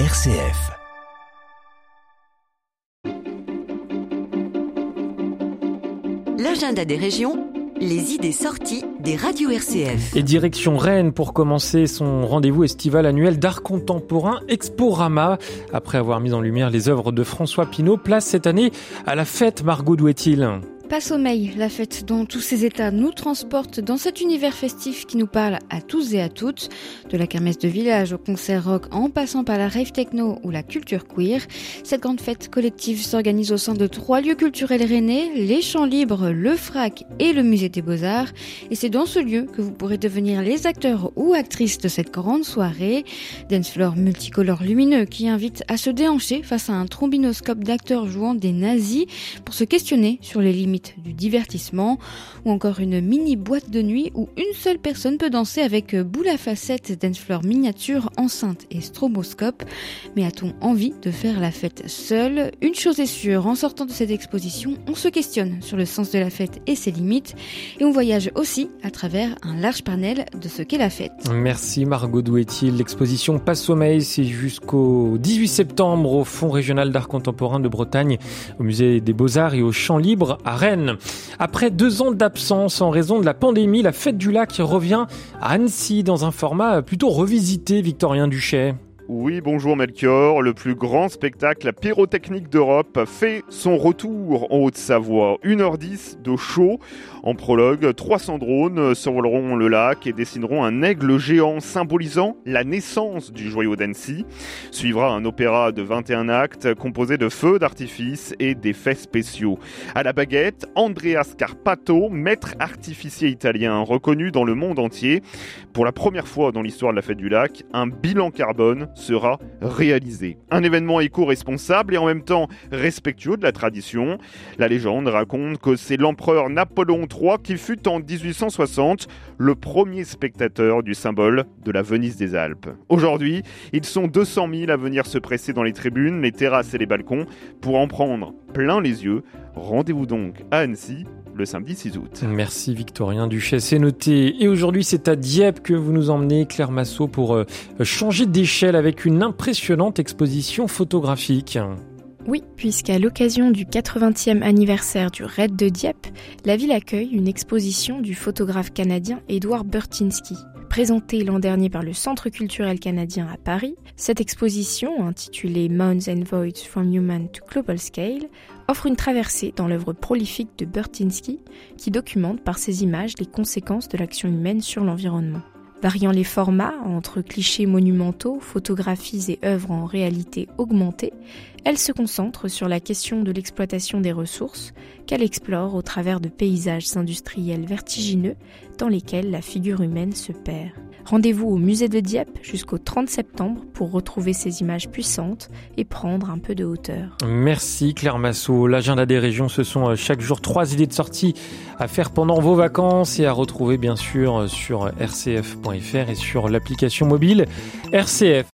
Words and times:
RCF. 0.00 0.72
L'agenda 6.36 6.84
des 6.84 6.96
régions, 6.96 7.46
les 7.80 8.12
idées 8.12 8.32
sorties 8.32 8.84
des 8.98 9.14
radios 9.14 9.50
RCF. 9.50 10.16
Et 10.16 10.24
direction 10.24 10.76
Rennes 10.76 11.12
pour 11.12 11.32
commencer 11.32 11.86
son 11.86 12.26
rendez-vous 12.26 12.64
estival 12.64 13.06
annuel 13.06 13.38
d'art 13.38 13.62
contemporain 13.62 14.40
Exporama. 14.48 15.38
Après 15.72 15.98
avoir 15.98 16.18
mis 16.18 16.32
en 16.32 16.40
lumière 16.40 16.70
les 16.70 16.88
œuvres 16.88 17.12
de 17.12 17.22
François 17.22 17.66
Pinault, 17.66 17.96
place 17.96 18.26
cette 18.26 18.48
année 18.48 18.72
à 19.06 19.14
la 19.14 19.24
fête 19.24 19.62
Margot 19.62 19.94
Douetil. 19.94 20.58
Pas 20.94 21.00
sommeil, 21.00 21.50
la 21.56 21.68
fête 21.68 22.04
dont 22.04 22.24
tous 22.24 22.38
ces 22.38 22.64
états 22.64 22.92
nous 22.92 23.10
transportent 23.10 23.80
dans 23.80 23.96
cet 23.96 24.20
univers 24.20 24.54
festif 24.54 25.06
qui 25.06 25.16
nous 25.16 25.26
parle 25.26 25.58
à 25.68 25.80
tous 25.80 26.14
et 26.14 26.20
à 26.20 26.28
toutes, 26.28 26.68
de 27.10 27.16
la 27.16 27.26
kermesse 27.26 27.58
de 27.58 27.66
village 27.66 28.12
au 28.12 28.18
concert 28.18 28.64
rock 28.64 28.84
en 28.92 29.10
passant 29.10 29.42
par 29.42 29.58
la 29.58 29.66
rave 29.66 29.90
techno 29.90 30.38
ou 30.44 30.50
la 30.50 30.62
culture 30.62 31.08
queer. 31.08 31.40
Cette 31.82 32.02
grande 32.02 32.20
fête 32.20 32.48
collective 32.48 33.04
s'organise 33.04 33.50
au 33.50 33.56
sein 33.56 33.74
de 33.74 33.88
trois 33.88 34.20
lieux 34.20 34.36
culturels 34.36 34.84
rennais, 34.84 35.32
les 35.34 35.62
Champs 35.62 35.84
Libres, 35.84 36.30
le 36.30 36.54
FRAC 36.54 37.02
et 37.18 37.32
le 37.32 37.42
Musée 37.42 37.70
des 37.70 37.82
Beaux-Arts. 37.82 38.30
Et 38.70 38.76
c'est 38.76 38.88
dans 38.88 39.06
ce 39.06 39.18
lieu 39.18 39.48
que 39.52 39.62
vous 39.62 39.72
pourrez 39.72 39.98
devenir 39.98 40.42
les 40.42 40.68
acteurs 40.68 41.10
ou 41.16 41.34
actrices 41.34 41.78
de 41.78 41.88
cette 41.88 42.12
grande 42.12 42.44
soirée. 42.44 43.04
Dance 43.50 43.70
floor 43.70 43.96
multicolore 43.96 44.62
lumineux 44.62 45.06
qui 45.06 45.28
invite 45.28 45.64
à 45.66 45.76
se 45.76 45.90
déhancher 45.90 46.44
face 46.44 46.70
à 46.70 46.74
un 46.74 46.86
trombinoscope 46.86 47.64
d'acteurs 47.64 48.06
jouant 48.06 48.34
des 48.34 48.52
nazis 48.52 49.06
pour 49.44 49.56
se 49.56 49.64
questionner 49.64 50.20
sur 50.22 50.40
les 50.40 50.52
limites 50.52 50.83
du 50.98 51.12
divertissement, 51.12 51.98
ou 52.44 52.50
encore 52.50 52.80
une 52.80 53.00
mini 53.00 53.36
boîte 53.36 53.70
de 53.70 53.82
nuit 53.82 54.10
où 54.14 54.28
une 54.36 54.54
seule 54.54 54.78
personne 54.78 55.18
peut 55.18 55.30
danser 55.30 55.60
avec 55.60 55.96
boule 55.96 56.28
à 56.28 56.36
facettes, 56.36 57.00
dancefloor 57.00 57.44
miniature, 57.44 58.10
enceinte 58.16 58.66
et 58.70 58.80
stroboscope. 58.80 59.64
Mais 60.16 60.24
a-t-on 60.24 60.52
envie 60.60 60.92
de 61.02 61.10
faire 61.10 61.40
la 61.40 61.50
fête 61.50 61.84
seule? 61.86 62.52
Une 62.60 62.74
chose 62.74 63.00
est 63.00 63.06
sûre, 63.06 63.46
en 63.46 63.54
sortant 63.54 63.86
de 63.86 63.90
cette 63.90 64.10
exposition, 64.10 64.74
on 64.88 64.94
se 64.94 65.08
questionne 65.08 65.62
sur 65.62 65.76
le 65.76 65.84
sens 65.84 66.10
de 66.10 66.18
la 66.18 66.30
fête 66.30 66.60
et 66.66 66.74
ses 66.74 66.90
limites, 66.90 67.34
et 67.80 67.84
on 67.84 67.90
voyage 67.90 68.30
aussi 68.34 68.68
à 68.82 68.90
travers 68.90 69.34
un 69.42 69.56
large 69.56 69.82
panel 69.82 70.26
de 70.40 70.48
ce 70.48 70.62
qu'est 70.62 70.78
la 70.78 70.90
fête. 70.90 71.12
Merci 71.32 71.84
Margot 71.84 72.22
Douetil. 72.22 72.76
L'exposition 72.76 73.38
Passe 73.38 73.62
Sommeil, 73.62 74.02
c'est 74.02 74.24
jusqu'au 74.24 75.18
18 75.18 75.48
septembre 75.48 76.12
au 76.12 76.24
Fonds 76.24 76.50
régional 76.50 76.90
d'art 76.90 77.08
contemporain 77.08 77.60
de 77.60 77.68
Bretagne, 77.68 78.18
au 78.58 78.62
musée 78.62 79.00
des 79.00 79.12
Beaux-Arts 79.12 79.54
et 79.54 79.62
au 79.62 79.72
Champ 79.72 79.98
Libre 79.98 80.38
à 80.44 80.56
Après 81.38 81.70
deux 81.70 82.02
ans 82.02 82.12
d'absence 82.12 82.80
en 82.80 82.90
raison 82.90 83.18
de 83.18 83.24
la 83.24 83.34
pandémie, 83.34 83.82
la 83.82 83.92
fête 83.92 84.16
du 84.16 84.32
lac 84.32 84.52
revient 84.58 85.06
à 85.40 85.52
Annecy 85.52 86.02
dans 86.02 86.24
un 86.24 86.30
format 86.30 86.82
plutôt 86.82 87.10
revisité, 87.10 87.82
Victorien 87.82 88.28
Duchet. 88.28 88.74
Oui, 89.06 89.42
bonjour 89.42 89.76
Melchior. 89.76 90.40
Le 90.40 90.54
plus 90.54 90.74
grand 90.74 91.10
spectacle 91.10 91.70
pyrotechnique 91.74 92.48
d'Europe 92.48 93.00
fait 93.06 93.42
son 93.50 93.76
retour 93.76 94.50
en 94.50 94.60
Haute-Savoie. 94.60 95.36
1h10 95.44 96.22
de 96.22 96.36
show. 96.36 96.78
En 97.22 97.34
prologue, 97.34 97.94
300 97.94 98.38
drones 98.38 98.94
survoleront 98.94 99.56
le 99.56 99.68
lac 99.68 100.06
et 100.06 100.14
dessineront 100.14 100.64
un 100.64 100.80
aigle 100.80 101.18
géant 101.18 101.60
symbolisant 101.60 102.38
la 102.46 102.64
naissance 102.64 103.30
du 103.30 103.50
joyau 103.50 103.76
d'Annecy. 103.76 104.24
Suivra 104.70 105.10
un 105.10 105.26
opéra 105.26 105.70
de 105.72 105.82
21 105.82 106.30
actes 106.30 106.74
composé 106.74 107.18
de 107.18 107.28
feux 107.28 107.58
d'artifice 107.58 108.34
et 108.38 108.54
d'effets 108.54 108.94
spéciaux. 108.94 109.58
À 109.94 110.02
la 110.02 110.14
baguette, 110.14 110.66
Andrea 110.76 111.24
Scarpato, 111.24 112.08
maître 112.08 112.54
artificier 112.58 113.28
italien 113.28 113.80
reconnu 113.80 114.30
dans 114.30 114.44
le 114.44 114.54
monde 114.54 114.78
entier. 114.78 115.20
Pour 115.74 115.84
la 115.84 115.92
première 115.92 116.26
fois 116.26 116.52
dans 116.52 116.62
l'histoire 116.62 116.92
de 116.92 116.96
la 116.96 117.02
fête 117.02 117.18
du 117.18 117.28
lac, 117.28 117.64
un 117.74 117.86
bilan 117.86 118.30
carbone 118.30 118.88
sera 118.94 119.38
réalisé. 119.60 120.38
Un 120.50 120.62
événement 120.62 121.00
éco-responsable 121.00 121.94
et 121.94 121.98
en 121.98 122.06
même 122.06 122.22
temps 122.22 122.48
respectueux 122.72 123.36
de 123.36 123.42
la 123.42 123.52
tradition. 123.52 124.18
La 124.58 124.68
légende 124.68 125.08
raconte 125.08 125.58
que 125.58 125.76
c'est 125.76 125.96
l'empereur 125.96 126.50
Napoléon 126.50 127.06
III 127.10 127.36
qui 127.42 127.56
fut 127.56 127.86
en 127.88 128.00
1860 128.00 129.08
le 129.38 129.54
premier 129.54 130.04
spectateur 130.04 130.82
du 130.82 130.94
symbole 130.94 131.44
de 131.64 131.72
la 131.72 131.82
Venise 131.82 132.16
des 132.16 132.34
Alpes. 132.34 132.68
Aujourd'hui, 132.88 133.42
ils 133.72 133.84
sont 133.84 134.06
200 134.06 134.48
000 134.52 134.70
à 134.70 134.76
venir 134.76 135.06
se 135.06 135.18
presser 135.18 135.52
dans 135.52 135.62
les 135.62 135.72
tribunes, 135.72 136.22
les 136.22 136.32
terrasses 136.32 136.74
et 136.74 136.78
les 136.78 136.86
balcons 136.86 137.26
pour 137.60 137.76
en 137.76 137.88
prendre 137.88 138.34
plein 138.52 138.80
les 138.80 139.04
yeux. 139.04 139.22
Rendez-vous 139.54 140.06
donc 140.06 140.42
à 140.50 140.58
Annecy 140.58 141.04
le 141.36 141.44
samedi 141.44 141.74
6 141.74 141.96
août. 141.96 142.24
Merci 142.26 142.74
Victorien 142.74 143.26
Duchesne, 143.26 143.60
c'est 143.60 143.78
noté. 143.78 144.42
Et 144.42 144.48
aujourd'hui, 144.48 144.84
c'est 144.84 145.08
à 145.08 145.16
Dieppe 145.16 145.60
que 145.60 145.74
vous 145.74 145.92
nous 145.92 146.10
emmenez, 146.10 146.46
Claire 146.46 146.70
Massot, 146.70 147.08
pour 147.08 147.34
euh, 147.34 147.44
changer 147.82 148.26
d'échelle 148.26 148.76
avec 148.76 149.04
une 149.04 149.22
impressionnante 149.22 149.98
exposition 149.98 150.68
photographique. 150.68 151.58
Oui, 152.26 152.42
puisqu'à 152.56 152.98
l'occasion 152.98 153.50
du 153.50 153.66
80e 153.66 154.42
anniversaire 154.42 155.10
du 155.10 155.24
Raid 155.24 155.56
de 155.56 155.68
Dieppe, 155.68 156.06
la 156.44 156.56
ville 156.56 156.72
accueille 156.72 157.10
une 157.12 157.28
exposition 157.28 158.00
du 158.00 158.14
photographe 158.14 158.72
canadien 158.72 159.20
Edward 159.28 159.66
Burtinsky. 159.66 160.36
Présentée 160.74 161.22
l'an 161.22 161.38
dernier 161.38 161.70
par 161.70 161.84
le 161.84 161.92
Centre 161.92 162.30
culturel 162.30 162.80
canadien 162.80 163.28
à 163.32 163.36
Paris, 163.36 163.76
cette 163.94 164.20
exposition, 164.20 165.06
intitulée 165.06 165.68
Mounds 165.68 166.08
and 166.08 166.24
Voids 166.24 166.64
from 166.68 166.92
Human 166.92 167.28
to 167.28 167.44
Global 167.48 167.78
Scale, 167.78 168.28
offre 168.66 168.86
une 168.86 168.96
traversée 168.96 169.54
dans 169.54 169.68
l'œuvre 169.68 169.92
prolifique 169.92 170.58
de 170.58 170.64
Burtinsky 170.64 171.38
qui 171.76 171.92
documente 171.92 172.42
par 172.42 172.58
ses 172.58 172.82
images 172.82 173.12
les 173.20 173.26
conséquences 173.26 173.88
de 173.88 173.96
l'action 173.96 174.28
humaine 174.28 174.62
sur 174.62 174.82
l'environnement. 174.82 175.42
Variant 175.84 176.12
les 176.12 176.24
formats 176.24 176.76
entre 176.86 177.20
clichés 177.20 177.66
monumentaux, 177.66 178.40
photographies 178.40 179.26
et 179.28 179.38
œuvres 179.44 179.70
en 179.70 179.84
réalité 179.84 180.48
augmentée, 180.56 181.12
elle 181.66 181.76
se 181.76 181.92
concentre 181.92 182.48
sur 182.48 182.68
la 182.68 182.80
question 182.80 183.20
de 183.20 183.30
l'exploitation 183.30 184.00
des 184.00 184.10
ressources 184.10 184.72
qu'elle 185.06 185.22
explore 185.22 185.74
au 185.74 185.82
travers 185.82 186.20
de 186.20 186.30
paysages 186.30 186.96
industriels 186.96 187.66
vertigineux 187.66 188.36
dans 188.78 188.88
lesquels 188.88 189.30
la 189.30 189.42
figure 189.42 189.82
humaine 189.82 190.14
se 190.14 190.32
perd. 190.32 190.72
Rendez-vous 191.04 191.48
au 191.48 191.56
musée 191.56 191.88
de 191.88 192.00
Dieppe 192.00 192.38
jusqu'au 192.42 192.78
30 192.78 193.08
septembre 193.08 193.60
pour 193.74 193.90
retrouver 193.90 194.32
ces 194.32 194.60
images 194.60 194.88
puissantes 194.88 195.50
et 195.76 195.84
prendre 195.84 196.30
un 196.30 196.38
peu 196.38 196.54
de 196.54 196.64
hauteur. 196.64 197.16
Merci 197.26 197.94
Claire 197.94 198.18
Massot. 198.18 198.66
L'agenda 198.66 199.04
des 199.04 199.18
régions, 199.18 199.48
ce 199.48 199.62
sont 199.62 199.90
euh, 199.90 199.96
chaque 199.96 200.20
jour 200.20 200.40
trois 200.40 200.72
idées 200.72 200.86
de 200.86 200.92
sortie 200.92 201.34
à 201.78 201.88
faire 201.88 202.10
pendant 202.10 202.40
vos 202.40 202.54
vacances 202.54 203.18
et 203.18 203.26
à 203.26 203.32
retrouver 203.32 203.76
bien 203.76 203.96
sûr 203.96 204.48
sur 204.48 204.86
rcf.fr 204.86 206.10
et 206.10 206.14
sur 206.14 206.48
l'application 206.48 207.06
mobile 207.06 207.46
RCF. 207.92 208.46